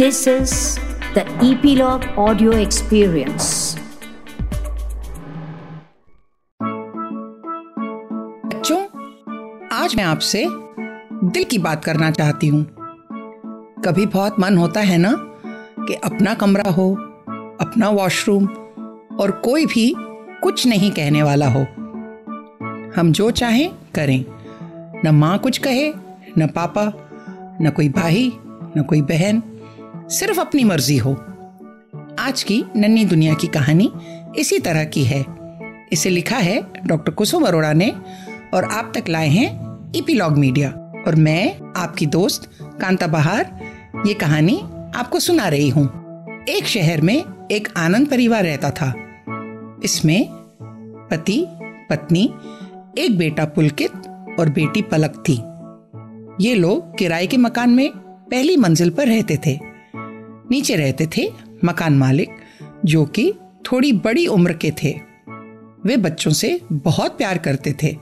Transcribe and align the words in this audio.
This 0.00 0.16
is 0.16 0.52
the 1.14 1.24
Epilogue 1.26 2.02
Audio 2.18 2.50
Experience. 2.52 3.78
बच्चों, 8.46 8.86
आज 9.72 9.96
मैं 9.96 10.04
आपसे 10.04 10.46
दिल 11.24 11.44
की 11.44 11.58
बात 11.58 11.84
करना 11.84 12.10
चाहती 12.10 12.48
हूँ। 12.48 12.64
कभी 13.84 14.06
बहुत 14.06 14.40
मन 14.40 14.58
होता 14.58 14.80
है 14.80 14.98
ना 14.98 15.12
कि 15.86 15.94
अपना 15.94 16.34
कमरा 16.34 16.70
हो, 16.70 16.94
अपना 17.60 17.88
वॉशरूम 17.88 18.46
और 19.20 19.30
कोई 19.30 19.66
भी 19.66 19.94
कुछ 20.42 20.66
नहीं 20.66 20.90
कहने 20.90 21.22
वाला 21.22 21.48
हो। 21.48 21.66
हम 22.96 23.12
जो 23.12 23.30
चाहें 23.30 23.72
करें। 23.94 24.24
न 25.04 25.10
माँ 25.10 25.38
कुछ 25.38 25.58
कहे, 25.58 25.92
न 26.38 26.46
पापा, 26.46 26.92
न 27.62 27.70
कोई 27.76 27.88
भाई, 27.88 28.32
न 28.76 28.82
कोई 28.88 29.02
बहन 29.02 29.42
सिर्फ़ 30.10 30.40
अपनी 30.40 30.64
मर्ज़ी 30.64 30.96
हो। 30.96 31.12
आज 32.18 32.42
की 32.42 32.64
नन्ही 32.76 33.04
दुनिया 33.04 33.34
की 33.34 33.46
कहानी 33.46 33.92
इसी 34.38 34.58
तरह 34.58 34.84
की 34.84 35.04
है। 35.04 35.24
इसे 35.92 36.10
लिखा 36.10 36.36
है 36.36 36.66
डॉक्टर 36.86 37.12
कुसुम 37.12 37.44
अरोड़ा 37.44 37.72
ने 37.72 37.92
और 38.54 38.64
आप 38.64 38.92
तक 38.96 39.04
लाए 39.08 39.28
हैं 39.28 39.50
इपीलॉग 39.94 40.38
मीडिया। 40.38 40.70
और 41.06 41.14
मैं, 41.14 41.60
आपकी 41.76 42.06
दोस्त 42.06 42.50
कांता 42.62 43.06
बहार, 43.06 43.60
ये 44.06 44.14
कहानी 44.14 44.58
आपको 44.94 45.20
सुना 45.20 45.48
रही 45.48 45.68
हूँ। 45.68 45.86
एक 46.48 46.64
शहर 46.64 47.00
में 47.00 47.24
एक 47.50 47.68
आनंद 47.76 48.08
परिवार 48.08 48.44
रहता 48.44 48.70
था। 48.70 48.94
इसमें 49.84 50.28
पति, 51.10 51.46
पत्नी, 51.90 52.34
एक 52.98 53.18
बेटा 53.18 53.44
पुलकित 53.44 53.92
और 54.40 54.48
बेटी 54.48 54.82
पलक 54.82 55.24
थी। 55.28 55.42
ये 56.48 56.54
लोग 56.54 56.98
किराए 56.98 57.26
के 57.26 57.36
मकान 57.36 57.70
में 57.70 57.90
पहली 58.30 58.56
मंजिल 58.56 58.90
पर 58.90 59.06
रहते 59.06 59.36
थे। 59.46 59.69
नीचे 60.50 60.76
रहते 60.76 61.06
थे 61.16 61.28
मकान 61.64 61.98
मालिक, 61.98 62.28
जो 62.84 63.04
कि 63.06 63.32
थोड़ी 63.66 63.92
बड़ी 63.94 64.26
उम्र 64.26 64.52
के 64.54 64.70
थे। 64.82 64.94
वे 65.84 65.96
बच्चों 65.96 66.30
से 66.30 66.60
बहुत 66.72 67.16
प्यार 67.18 67.38
करते 67.38 67.72
थे। 67.82 67.96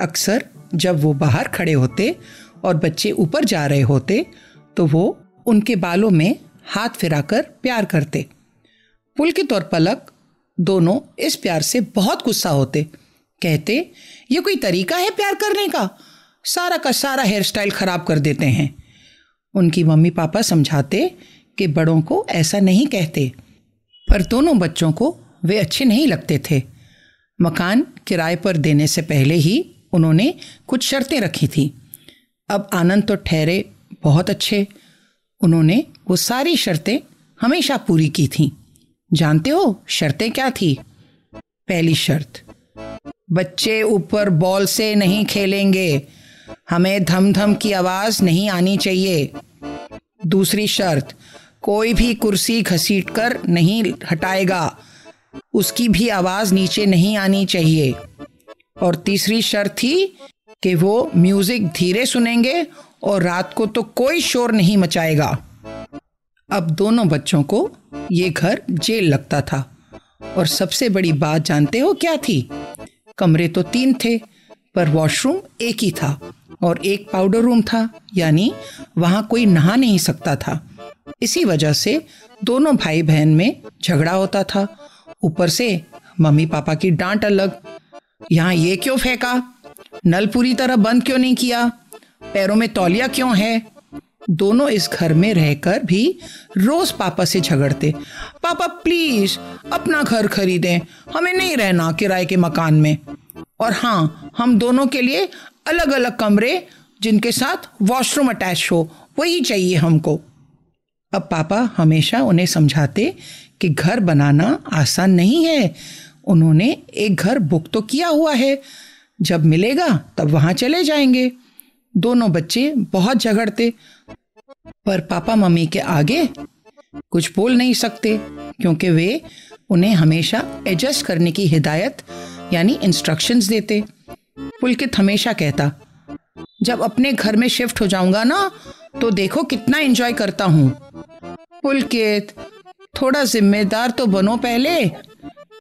अक्सर 0.00 0.44
जब 0.74 1.00
वो 1.00 1.12
बाहर 1.12 1.48
खड़े 1.48 1.72
होते 1.72 2.14
और 2.64 2.76
बच्चे 2.76 3.10
ऊपर 3.12 3.44
जा 3.44 3.66
रहे 3.66 3.80
होते 3.80 4.24
तो 4.76 4.86
वो 4.86 5.18
उनके 5.46 5.76
बालों 5.76 6.10
में 6.10 6.34
हाथ 6.66 6.88
फिराकर 6.88 7.42
प्यार 7.62 7.84
करते। 7.84 8.24
पुलकित 9.16 9.52
और 9.52 9.62
पलक 9.62 10.10
दोनों 10.58 10.98
इस 11.18 11.36
प्यार 11.36 11.62
से 11.62 11.80
बहुत 11.80 12.24
गुस्सा 12.24 12.50
होते। 12.50 12.82
कहते, 13.42 13.90
ये 14.30 14.40
कोई 14.40 14.56
तरीका 14.56 14.96
है 14.96 15.10
प्यार 15.10 15.34
करने 15.34 15.66
का? 15.68 15.88
सारा 16.44 16.76
का 16.76 16.92
सारा 16.92 17.22
हेयर 17.22 17.42
स्टाइल 17.42 17.70
खराब 17.70 18.04
कर 18.04 18.18
देते 18.18 18.46
हैं। 18.46 18.74
उनकी 19.54 19.84
मम्मी 19.84 20.10
पापा 20.10 20.42
समझाते 20.42 21.10
कि 21.58 21.66
बड़ों 21.66 22.00
को 22.02 22.24
ऐसा 22.30 22.60
नहीं 22.60 22.86
कहते, 22.86 23.32
पर 24.08 24.22
दोनों 24.22 24.58
बच्चों 24.58 24.92
को 24.92 25.16
वे 25.44 25.58
अच्छे 25.58 25.84
नहीं 25.84 26.06
लगते 26.06 26.40
थे। 26.50 26.62
मकान 27.38 27.86
किराए 28.06 28.36
पर 28.36 28.56
देने 28.56 28.86
से 28.86 29.02
पहले 29.02 29.34
ही 29.34 29.64
उन्होंने 29.92 30.34
कुछ 30.66 30.86
शर्तें 30.86 31.20
रखी 31.20 31.48
थी। 31.48 31.72
अब 32.48 32.68
आनंद 32.74 33.04
तो 33.04 33.16
ठहरे 33.16 33.64
बहुत 34.02 34.30
अच्छे। 34.30 34.66
उन्होंने 35.40 35.84
वो 36.10 36.16
सारी 36.16 36.56
शर्तें 36.56 36.98
हमेशा 37.40 37.76
पूरी 37.76 38.08
की 38.08 38.26
थी। 38.28 38.50
जानते 39.12 39.50
हो 39.50 39.82
शर्तें 39.88 40.30
क्या 40.32 40.50
थी? 40.50 40.74
पहली 41.68 41.94
शर्त, 41.94 42.42
बच्चे 43.32 43.82
ऊपर 43.82 44.30
बॉल 44.30 44.66
से 44.66 44.94
नहीं 44.94 45.24
खेलेंगे। 45.24 46.02
हमें 46.70 47.04
धम 47.04 47.32
धम 47.32 47.54
की 47.54 47.72
आवाज़ 47.72 48.22
नहीं 48.24 48.48
आनी 48.50 48.76
चाहिए। 48.76 49.30
दूसरी 50.26 50.66
शर्त 50.66 51.14
कोई 51.62 51.94
भी 51.94 52.14
कुर्सी 52.14 52.62
घसीट 52.62 53.10
कर 53.10 53.38
नहीं 53.48 53.92
हटाएगा। 54.10 54.78
उसकी 55.54 55.88
भी 55.88 56.08
आवाज़ 56.08 56.54
नीचे 56.54 56.86
नहीं 56.86 57.16
आनी 57.16 57.46
चाहिए। 57.46 57.94
और 58.82 58.96
तीसरी 58.96 59.42
शर्त 59.42 59.70
थी 59.70 60.16
कि 60.62 60.74
वो 60.74 61.10
म्यूज़िक 61.16 61.66
धीरे 61.66 62.06
सुनेंगे 62.06 62.66
और 63.02 63.22
रात 63.22 63.54
को 63.54 63.66
तो 63.66 63.82
कोई 63.82 64.20
शोर 64.20 64.52
नहीं 64.52 64.76
मचाएगा। 64.76 65.38
अब 66.52 66.70
दोनों 66.70 67.08
बच्चों 67.08 67.42
को 67.42 67.70
ये 68.12 68.30
घर 68.30 68.62
जेल 68.70 69.08
लगता 69.08 69.40
था। 69.40 69.76
और 70.36 70.46
सबसे 70.46 70.88
बड़ी 70.88 71.12
बात 71.12 71.42
जानते 71.42 71.78
हो 71.78 71.94
क्या 71.94 72.16
थी? 72.16 72.50
कमरे 73.18 73.48
तो 73.48 73.62
तीन 73.62 73.94
थे, 73.94 74.18
पर 74.74 74.88
वॉशरूम 74.88 75.40
एक 75.60 75.82
ही 75.82 75.90
था 75.90 76.20
और 76.62 76.86
एक 76.86 77.10
पाउडर 77.12 77.38
रूम 77.38 77.62
था, 77.62 77.88
यानी 78.14 78.52
वहाँ 78.98 79.26
कोई 79.30 79.46
नहा 79.46 79.76
नहीं 79.76 79.98
सकता 79.98 80.36
था। 80.36 80.67
इसी 81.22 81.44
वजह 81.44 81.72
से 81.72 82.06
दोनों 82.44 82.76
भाई 82.76 83.02
बहन 83.02 83.28
में 83.28 83.62
झगड़ा 83.84 84.12
होता 84.12 84.44
था। 84.44 84.76
ऊपर 85.22 85.48
से 85.48 85.82
मम्मी 86.20 86.46
पापा 86.46 86.74
की 86.74 86.90
डांट 86.90 87.24
अलग। 87.24 87.58
यहाँ 88.32 88.54
ये 88.54 88.76
क्यों 88.76 88.96
फेंका? 88.96 89.54
नल 90.06 90.26
पूरी 90.26 90.54
तरह 90.54 90.76
बंद 90.76 91.04
क्यों 91.04 91.18
नहीं 91.18 91.34
किया? 91.34 91.72
पैरों 92.34 92.56
में 92.56 92.68
तौलिया 92.68 93.08
क्यों 93.08 93.36
है? 93.36 93.66
दोनों 94.30 94.68
इस 94.68 94.90
घर 94.92 95.14
में 95.14 95.34
रहकर 95.34 95.82
भी 95.82 96.18
रोज 96.58 96.92
पापा 96.92 97.24
से 97.24 97.40
झगड़ते। 97.40 97.94
पापा 98.42 98.66
प्लीज़ 98.66 99.38
अपना 99.72 100.02
घर 100.02 100.26
खरीदें। 100.26 100.80
हमें 101.16 101.32
नहीं 101.32 101.56
रहना 101.56 101.92
किराए 101.92 102.26
के 102.26 102.36
मकान 102.36 102.74
में। 102.74 102.98
और 103.60 103.72
हाँ 103.72 104.30
हम 104.38 104.58
दोनों 104.58 104.86
के 104.86 105.02
लिए 105.02 105.28
अलग 105.66 105.90
अलग 105.90 106.16
कमरे 106.16 106.66
जिनके 107.02 107.32
साथ 107.32 107.82
वॉशरूम 107.82 108.28
अटैच 108.28 108.68
हो, 108.72 108.90
वही 109.18 109.40
चाहिए 109.40 109.76
हमको। 109.76 110.20
अब 111.12 111.22
पापा 111.22 111.60
हमेशा 111.76 112.20
उन्हें 112.22 112.46
समझाते 112.46 113.14
कि 113.60 113.68
घर 113.68 114.00
बनाना 114.00 114.58
आसान 114.72 115.10
नहीं 115.10 115.44
है। 115.46 115.74
उन्होंने 116.24 116.70
एक 116.94 117.14
घर 117.14 117.38
बुक 117.38 117.68
तो 117.72 117.80
किया 117.80 118.08
हुआ 118.08 118.34
है। 118.34 118.60
जब 119.20 119.44
मिलेगा, 119.44 119.88
तब 120.18 120.30
वहाँ 120.30 120.52
चले 120.52 120.82
जाएँगे। 120.84 121.30
दोनों 121.94 122.30
बच्चे 122.32 122.72
बहुत 122.76 123.16
झगड़ते। 123.16 123.72
पर 124.86 125.00
पापा 125.00 125.36
मम्मी 125.36 125.66
के 125.66 125.78
आगे 125.78 126.28
कुछ 127.10 127.30
बोल 127.36 127.52
नहीं 127.52 127.74
सकते, 127.74 128.16
क्योंकि 128.60 128.90
वे 128.90 129.20
उन्हें 129.70 129.94
हमेशा 129.94 130.42
एडजस्ट 130.68 131.04
करने 131.06 131.32
की 131.32 131.46
हिदायत, 131.46 132.02
यानी 132.52 132.78
इंस्ट्रक्शंस 132.82 133.48
देते। 133.48 133.82
पुलकित 134.60 134.98
हमेशा 134.98 135.32
कहता, 135.32 135.70
जब 136.62 136.82
अपने 136.82 137.12
घर 137.12 137.36
में 137.36 137.48
शिफ्ट 137.48 137.80
हो 137.80 137.86
जाऊँगा 137.86 138.24
ना 138.24 138.50
तो 139.00 139.10
देखो 139.10 139.42
कितना 139.42 139.78
एंजॉय 139.78 140.12
करता 140.12 140.44
हूँ। 140.44 140.87
पुलकित 141.62 142.32
थोड़ा 142.94 143.24
जिम्मेदार 143.24 143.90
तो 143.90 144.06
बनो 144.06 144.36
पहले। 144.36 144.84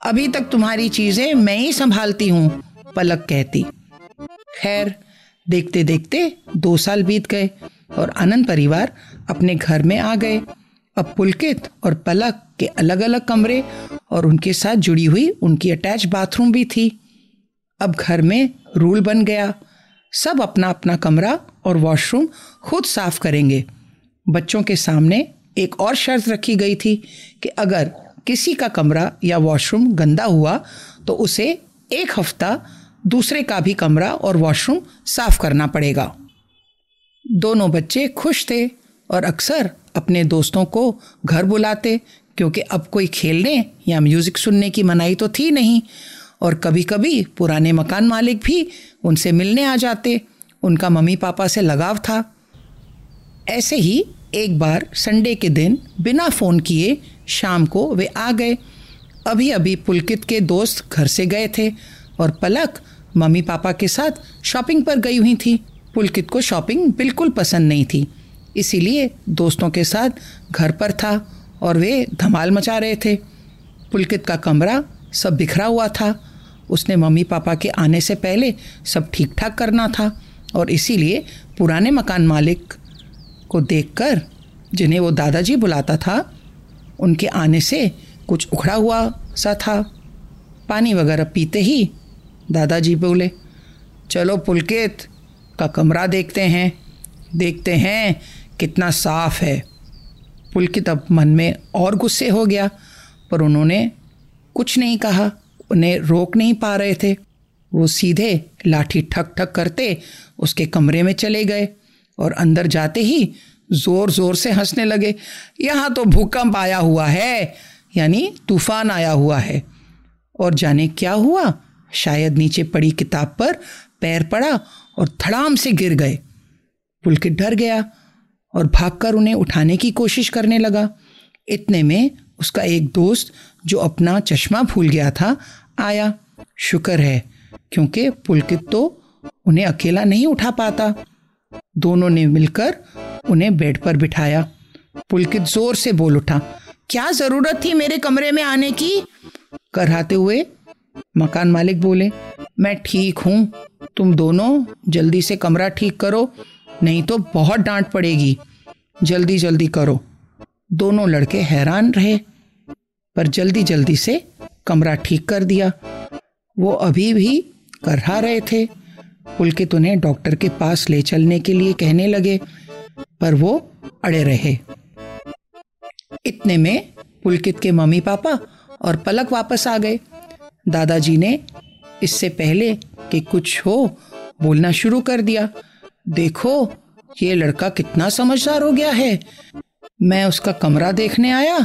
अभी 0.04 0.28
तक 0.28 0.50
तुम्हारी 0.52 0.88
चीज़ें 0.90 1.34
मैं 1.34 1.58
ही 1.58 1.72
संभालती 1.74 2.30
हूँ, 2.30 2.64
पलक 2.96 3.26
कहती। 3.30 3.64
खैर 4.58 4.94
देखते 5.48 5.84
देखते 5.84 6.32
दो 6.58 6.76
साल 6.78 7.04
बीत 7.04 7.28
गए 7.28 7.50
और 7.98 8.10
आनंद 8.18 8.48
परिवार 8.48 8.94
अपने 9.30 9.56
घर 9.56 9.84
में 9.84 9.98
आ 10.00 10.16
गए। 10.16 10.42
अब 10.98 11.14
पुलकित 11.18 11.70
और 11.84 11.94
पलक 12.06 12.42
के 12.60 12.66
अलग 12.66 13.02
अलग 13.02 13.26
कमरे 13.26 13.64
और 14.12 14.26
उनके 14.26 14.54
साथ 14.54 14.76
जुड़ी 14.76 15.06
हुई 15.06 15.30
उनकी 15.30 15.72
अटैच 15.72 16.06
बाथरूम 16.06 16.52
भी 16.52 16.66
थी। 16.66 16.90
अब 17.80 17.96
घर 17.96 18.22
में 18.22 18.50
रूल 18.78 19.02
बन 19.02 19.24
गया। 19.26 19.54
सब 20.14 20.42
अपना 20.42 20.70
अपना 20.70 20.96
कमरा 20.96 21.40
और 21.66 21.78
वॉशरूम 21.78 22.28
खुद 22.64 22.86
साफ़ 22.86 23.20
करेंगे। 23.20 23.64
बच्चों 24.26 24.62
के 24.64 24.76
सामने 24.76 25.26
एक 25.58 25.80
और 25.82 25.96
शर्त 25.96 26.30
रखी 26.30 26.56
गई 26.56 26.76
थी 26.76 26.96
कि 27.44 27.50
अगर 27.50 27.92
किसी 28.28 28.54
का 28.54 28.68
कमरा 28.68 29.12
या 29.24 29.38
वॉशरूम 29.38 29.92
गंदा 29.94 30.24
हुआ 30.26 30.58
तो 31.08 31.14
उसे 31.16 31.48
एक 31.94 32.20
हफ़्ता 32.20 32.60
दूसरे 33.08 33.42
का 33.44 33.60
भी 33.60 33.74
कमरा 33.74 34.12
और 34.12 34.38
वॉशरूम 34.38 34.82
साफ़ 35.06 35.40
करना 35.42 35.68
पड़ेगा। 35.68 36.14
दोनों 37.26 37.70
बच्चे 37.72 38.08
खुश 38.08 38.46
थे 38.50 38.66
और 39.10 39.24
अक्सर 39.24 39.70
अपने 39.96 40.24
दोस्तों 40.24 40.64
को 40.66 40.84
घर 41.26 41.44
बुलाते, 41.44 42.00
क्योंकि 42.38 42.62
अब 42.62 42.88
कोई 42.88 43.08
खेलने 43.08 43.66
या 43.88 44.00
म्यूज़िक 44.00 44.38
सुनने 44.38 44.70
की 44.70 44.84
मनाही 44.84 45.16
तो 45.16 45.30
थी 45.30 45.50
नहीं। 45.52 45.82
और 46.42 46.56
कभी 46.56 46.84
कभी 46.84 47.22
पुराने 47.38 47.72
मकान 47.72 48.08
मालिक 48.08 48.42
भी 48.44 48.68
उनसे 49.04 49.32
मिलने 49.32 49.64
आ 49.64 49.76
जाते। 49.76 50.20
उनका 50.64 50.90
मम्मी 50.90 51.16
पापा 51.16 51.48
से 51.48 51.62
लगाव 51.62 51.98
था। 52.00 52.24
ऐसे 53.50 53.76
ही 53.76 54.04
एक 54.36 54.58
बार 54.60 54.86
संडे 54.96 55.34
के 55.36 55.50
दिन 55.50 55.78
बिना 56.02 56.28
फ़ोन 56.30 56.60
किए 56.60 56.98
शाम 57.28 57.66
को 57.66 57.94
वे 57.96 58.06
आ 58.08 58.32
गए। 58.32 58.58
अभी 59.28 59.50
अभी 59.52 59.76
पुलकित 59.78 60.24
के 60.26 60.40
दोस्त 60.42 60.94
घर 60.94 61.08
से 61.08 61.26
गए 61.26 61.48
थे 61.58 61.70
और 62.20 62.32
पलक 62.32 62.80
मम्मी 63.18 63.42
पापा 63.42 63.72
के 63.72 63.88
साथ 63.88 64.22
शॉपिंग 64.44 64.84
पर 64.86 65.00
गई 65.00 65.18
हुई 65.18 65.36
थी। 65.36 65.56
पुलकित 65.96 66.30
को 66.30 66.42
शॉपिंग 66.42 66.92
बिल्कुल 66.94 67.30
पसंद 67.30 67.68
नहीं 67.70 67.86
थी, 67.86 68.08
इसीलिए 68.58 69.10
दोस्तों 69.30 69.70
के 69.70 69.84
साथ 69.84 70.10
घर 70.52 70.72
पर 70.72 70.92
था 70.94 71.16
और 71.62 71.78
वे 71.78 72.06
धमाल 72.14 72.52
मचा 72.52 72.78
रहे 72.78 72.96
थे। 72.96 73.16
पुलकित 73.92 74.26
का 74.26 74.36
कमरा 74.36 74.84
सब 75.14 75.36
बिखरा 75.38 75.66
हुआ 75.66 75.88
था। 75.90 76.14
उसने 76.70 76.96
मम्मी 76.96 77.24
पापा 77.24 77.54
के 77.56 77.70
आने 77.70 78.02
से 78.02 78.16
पहले 78.16 78.54
सब 78.86 79.10
ठीक 79.14 79.34
ठाक 79.38 79.58
करना 79.58 79.88
था 79.90 80.12
और 80.56 80.70
इसीलिए 80.72 81.24
पुराने 81.58 81.92
मकान 81.92 82.28
मालिक 82.28 82.74
को 83.50 83.62
देखकर, 83.62 84.22
जिन्हें 84.74 85.00
वो 85.00 85.12
दादाजी 85.12 85.56
बुलाता 85.56 85.98
था, 85.98 86.40
उनके 87.00 87.28
आने 87.28 87.62
से 87.62 87.92
कुछ 88.28 88.48
उखड़ा 88.54 88.74
हुआ 88.74 89.20
सा 89.38 89.54
था। 89.54 89.82
पानी 90.70 90.94
वगैरह 90.94 91.24
पीते 91.24 91.60
ही 91.60 91.92
दादाजी 92.52 92.96
बोले, 92.96 93.32
चलो 94.12 94.38
पुलकित 94.38 94.98
का 95.60 95.68
कमरा 95.68 96.08
देखते 96.08 96.42
हैं 96.42 96.74
देखते 97.36 97.76
हैं 97.76 98.22
कितना 98.60 98.92
साफ़ 98.92 99.42
है। 99.44 99.64
पुलकित 100.54 100.90
अब 100.90 101.06
मन 101.12 101.28
में 101.28 101.56
और 101.76 101.96
गुस्से 101.96 102.30
हो 102.30 102.46
गया, 102.46 102.70
पर 103.32 103.42
उन्होंने 103.42 103.92
कुछ 104.56 104.78
नहीं 104.78 104.98
कहा, 104.98 105.32
उन्हें 105.72 106.00
रोक 106.00 106.38
नहीं 106.38 106.54
पा 106.54 106.76
रहे 106.76 106.94
थे। 106.94 107.14
वो 107.74 107.88
सीधे 107.88 108.46
लाठी 108.68 109.02
ठक 109.02 109.34
ठक 109.38 109.52
करते 109.52 109.98
उसके 110.40 110.66
कमरे 110.66 111.04
में 111.04 111.14
चले 111.14 111.46
गए। 111.46 111.68
और 112.18 112.32
अंदर 112.34 112.68
जाते 112.68 113.02
ही 113.02 113.34
ज़ोर 113.74 114.12
ज़ोर 114.12 114.36
से 114.36 114.52
हंसने 114.52 114.86
लगे। 114.86 115.14
यहाँ 115.62 115.94
तो 115.94 116.04
भूकंप 116.06 116.56
आया 116.56 116.78
हुआ 116.80 117.06
है, 117.08 117.54
यानी 117.98 118.32
तूफ़ान 118.48 118.92
आया 118.92 119.12
हुआ 119.12 119.38
है। 119.40 119.62
और 120.40 120.54
जाने 120.54 120.88
क्या 120.90 121.12
हुआ? 121.14 121.54
शायद 121.92 122.38
नीचे 122.38 122.64
पड़ी 122.66 122.92
किताब 122.92 123.36
पर 123.40 123.58
पैर 124.02 124.24
पड़ा 124.24 124.50
और 124.98 125.10
धड़ाम 125.22 125.56
से 125.56 125.72
गिर 125.74 125.94
गए। 125.96 126.18
पुलकित 127.04 127.34
डर 127.34 127.56
गया 127.56 127.84
और 128.54 128.68
भागकर 128.70 129.14
उन्हें 129.14 129.34
उठाने 129.36 129.78
की 129.78 129.92
कोशिश 129.94 130.30
करने 130.30 130.58
लगा। 130.58 130.90
इतने 131.48 131.82
में 131.84 132.12
उसका 132.40 132.64
एक 132.64 132.88
दोस्त 132.92 133.32
जो 133.66 133.78
अपना 133.80 134.20
चश्मा 134.22 134.62
भूल 134.64 134.90
गया 134.90 135.10
था, 135.12 135.36
आया। 135.80 136.14
शुक्र 136.62 137.00
है, 137.02 137.24
क्योंकि 137.72 138.10
पुलकित 138.10 138.70
तो 138.72 138.82
उन्हें 139.46 139.66
अकेला 139.66 140.04
नहीं 140.04 140.26
उठा 140.28 140.52
पाता। 140.52 140.94
दोनों 141.78 142.10
ने 142.10 142.26
मिलकर 142.28 142.76
उन्हें 143.30 143.56
बेड 143.58 143.78
पर 143.78 143.98
बिठाया। 143.98 144.48
पुलकित 145.10 145.42
ज़ोर 145.44 145.76
से 145.76 145.92
बोल 145.94 146.18
उठा, 146.18 146.40
क्या 146.90 147.10
ज़रूरत 147.12 147.64
थी 147.64 147.74
मेरे 147.74 147.98
कमरे 147.98 148.32
में 148.32 148.44
आने 148.44 148.72
की? 148.72 148.90
कराते 149.74 150.16
हुए 150.16 150.46
मकान 151.18 151.52
मालिक 151.52 151.82
बोले, 151.82 152.10
मैं 152.60 152.76
ठीक 152.86 153.20
हूँ, 153.20 153.52
तुम 153.98 154.14
दोनों 154.16 154.66
जल्दी 154.90 155.22
से 155.22 155.36
कमरा 155.38 155.68
ठीक 155.70 156.00
करो, 156.00 156.30
नहीं 156.84 157.04
तो 157.04 157.18
बहुत 157.34 157.60
डांट 157.60 157.92
पड़ेगी। 157.92 158.38
जल्दी 159.04 159.38
जल्दी 159.38 159.68
करो। 159.70 160.00
दोनों 160.74 161.08
लड़के 161.10 161.42
हैरान 161.42 161.92
रहे, 161.92 162.18
पर 163.16 163.28
जल्दी 163.30 163.64
जल्दी 163.64 163.96
से 163.96 164.22
कमरा 164.68 164.96
ठीक 164.96 165.28
कर 165.30 165.44
दिया। 165.44 165.72
वो 166.58 166.72
अभी 166.72 167.14
भी 167.14 167.38
करहा 167.86 168.20
रहे 168.20 168.42
थे। 168.42 168.64
पुलकित 169.28 169.74
उन्हें 169.76 170.00
डॉक्टर 170.00 170.36
के 170.36 170.50
पास 170.50 170.90
ले 170.90 171.02
चलने 171.02 171.40
के 171.40 171.54
लिए 171.54 171.74
कहने 171.74 172.08
लगे, 172.08 172.40
पर 173.22 173.36
वो 173.36 173.72
अड़े 174.04 174.24
रहे। 174.24 174.58
इतने 176.26 176.58
में 176.58 176.94
पुलकित 177.24 177.60
के 177.60 177.72
मम्मी 177.72 178.00
पापा 178.02 178.40
और 178.82 178.96
पलक 178.96 179.32
वापस 179.32 179.68
आ 179.68 179.78
गए। 179.78 180.00
दादाजी 180.70 181.18
ने 181.18 181.40
इससे 182.04 182.30
पहले 182.30 182.74
कि 183.12 183.20
कुछ 183.22 183.62
हो, 183.66 183.98
बोलना 184.42 184.72
शुरू 184.72 185.02
कर 185.02 185.22
दिया, 185.22 185.50
देखो, 186.10 186.72
ये 187.22 187.36
लड़का 187.36 187.70
कितना 187.70 188.10
समझदार 188.10 188.62
हो 188.62 188.72
गया 188.72 188.92
है। 188.92 189.20
मैं 190.02 190.26
उसका 190.26 190.52
कमरा 190.52 190.92
देखने 190.92 191.32
आया 191.32 191.58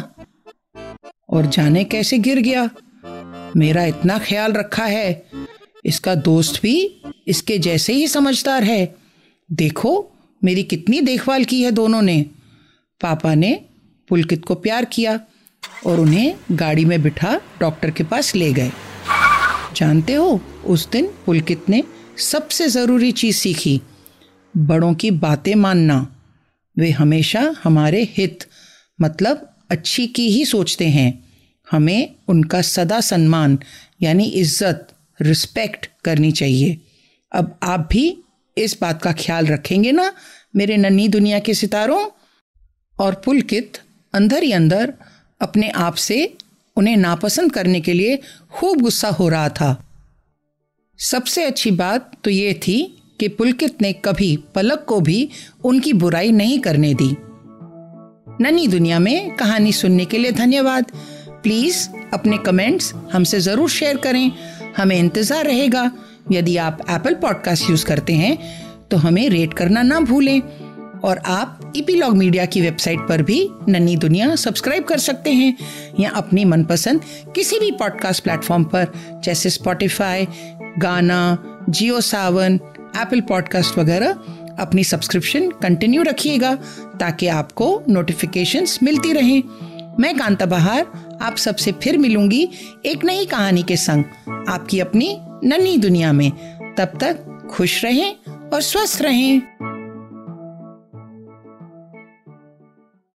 और 1.29 1.47
जाने 1.47 1.85
कैसे 1.85 2.19
गिर 2.19 2.41
गया। 2.41 2.71
मेरा 3.57 3.85
इतना 3.85 4.19
ख्याल 4.19 4.53
रखा 4.53 4.85
है 4.85 5.13
इसका 5.85 6.15
दोस्त 6.15 6.61
भी 6.63 7.01
इसके 7.29 7.59
जैसे 7.59 7.93
ही 7.93 8.07
समझदार 8.09 8.65
है। 8.65 8.95
देखो, 9.51 10.11
मेरी 10.43 10.63
कितनी 10.63 11.01
देखभाल 11.01 11.45
की 11.45 11.63
है 11.63 11.71
दोनों 11.71 12.03
ने। 12.03 12.23
पापा 13.01 13.35
ने 13.35 13.53
पुलकित 14.09 14.45
को 14.45 14.55
प्यार 14.55 14.85
किया 14.85 15.21
और 15.87 16.01
उन्हें 16.01 16.35
गाड़ी 16.53 16.85
में 16.85 17.03
बिठा 17.03 17.41
डॉक्टर 17.61 17.91
के 17.91 18.05
पास 18.05 18.35
ले 18.35 18.53
गए। 18.53 18.71
जानते 19.77 20.15
हो, 20.15 20.41
उस 20.65 20.89
दिन 20.91 21.09
पुलकित 21.27 21.69
ने 21.69 21.83
सबसे 22.19 22.69
ज़रूरी 22.69 23.13
चीज़ 23.13 23.37
सीखी, 23.37 23.81
बड़ों 24.57 24.95
की 24.95 25.11
बातें 25.11 25.55
मानना। 25.55 26.07
वे 26.77 26.91
हमेशा 26.91 27.55
हमारे 27.65 28.03
हित 28.17 28.47
मतलब 29.01 29.49
अच्छी 29.71 30.07
की 30.07 30.29
ही 30.31 30.45
सोचते 30.45 30.89
हैं। 30.89 31.25
हमें 31.71 32.15
उनका 32.29 32.61
सदा 32.63 33.01
सम्मान, 33.01 33.59
यानी 34.03 34.25
इज़्ज़त 34.25 34.89
रिस्पेक्ट 35.23 35.89
करनी 36.05 36.33
चाहिए। 36.33 36.79
अब 37.33 37.59
आप 37.63 37.89
भी 37.93 38.05
इस 38.57 38.77
बात 38.81 39.03
का 39.03 39.13
ख्याल 39.13 39.47
रखेंगे 39.47 39.93
ना, 39.93 40.13
मेरे 40.57 40.77
नन्ही 40.77 41.09
दुनिया 41.09 41.39
के 41.39 41.55
सितारों, 41.55 42.05
और 42.97 43.15
पुलकित 43.15 43.79
अंदर 44.15 44.43
ही 44.43 44.53
अंदर 44.53 44.93
अपने 45.41 45.69
आप 45.69 45.95
से 45.95 46.35
उन्हें 46.77 46.97
नापसंद 46.97 47.53
करने 47.53 47.81
के 47.81 47.93
लिए 47.93 48.19
खूब 48.51 48.81
गुस्सा 48.81 49.09
हो 49.09 49.29
रहा 49.29 49.49
था। 49.49 49.71
सबसे 50.99 51.45
अच्छी 51.45 51.71
बात 51.71 52.11
तो 52.25 52.31
ये 52.31 52.53
थी 52.55 52.83
कि 53.21 53.29
पुलकित 53.29 53.83
ने 53.83 53.93
कभी 53.93 54.37
पलक 54.55 54.85
को 54.89 55.01
भी 55.01 55.29
उनकी 55.65 55.93
बुराई 55.93 56.31
नहीं 56.33 56.59
करने 56.59 56.93
दी। 56.95 57.17
नन्ही 58.41 58.67
दुनिया 58.69 58.99
में 58.99 59.37
कहानी 59.37 59.73
सुनने 59.73 60.05
के 60.05 60.19
लिए 60.19 60.33
धन्यवाद। 60.33 60.93
प्लीज़ 61.43 61.89
अपने 62.13 62.39
कमेंट्स 62.39 62.93
हमसे 63.13 63.41
ज़रूर 63.41 63.71
शेयर 63.71 63.97
करें। 63.97 64.31
हमें 64.77 64.97
इंतज़ार 64.97 65.45
रहेगा। 65.45 65.91
यदि 66.33 66.57
आप 66.57 66.79
एप्पल 66.91 67.15
पॉडकास्ट 67.15 67.71
यूज़ 67.71 67.85
करते 67.87 68.13
हैं 68.15 68.37
तो 68.91 68.97
हमें 68.97 69.29
रेट 69.29 69.55
करना 69.55 69.83
ना 69.83 70.01
भूलें। 70.01 70.41
और 71.01 71.19
आप 71.19 71.73
ईपीलॉग 71.77 72.17
मीडिया 72.17 72.45
की 72.47 72.61
वेबसाइट 72.61 73.01
पर 73.09 73.23
भी 73.23 73.39
नन्ही 73.69 73.97
दुनिया 73.97 74.35
सब्सक्राइब 74.37 74.85
कर 74.85 74.99
सकते 74.99 75.31
हैं, 75.33 75.57
या 76.01 76.11
अपनी 76.11 76.45
मनपसंद 76.45 77.01
किसी 77.35 77.59
भी 77.59 77.71
पॉडकास्ट 77.71 78.23
प्लेटफॉर्म 78.25 78.65
पर, 78.65 78.87
जैसे 79.25 79.51
स्पॉटिफाई 79.51 80.27
गाना 80.79 81.65
जियो 81.69 82.01
सावन 82.01 82.55
एप्पल 82.97 83.21
पॉडकास्ट 83.21 83.79
वगैरह, 83.79 84.11
अपनी 84.59 84.85
सब्सक्रिप्शन 84.85 85.51
कंटिन्यू 85.63 86.03
रखिएगा, 86.03 86.55
ताकि 87.01 87.27
आपको 87.29 87.83
नोटिफिकेशंस 87.89 88.79
मिलती 88.83 89.13
रहें। 89.13 89.43
मैं 90.01 90.17
कांता 90.19 90.47
बहार 90.47 90.87
आप 91.23 91.37
सबसे 91.37 91.73
फिर 91.73 91.99
मिलूँगी 91.99 92.49
एक 92.87 93.05
नई 93.05 93.27
कहानी 93.27 93.63
के 93.63 93.77
संग, 93.77 94.05
आपकी 94.49 94.81
अपनी 94.81 95.19
नन्ही 95.45 95.79
दुनिया 95.79 96.13
में। 96.13 96.31
तब 96.79 96.99
तक 97.01 97.49
खुश 97.51 97.85
रहें 97.85 98.17
और 98.53 98.63
स्वस्थ 98.63 99.03
रहें। 99.03 99.43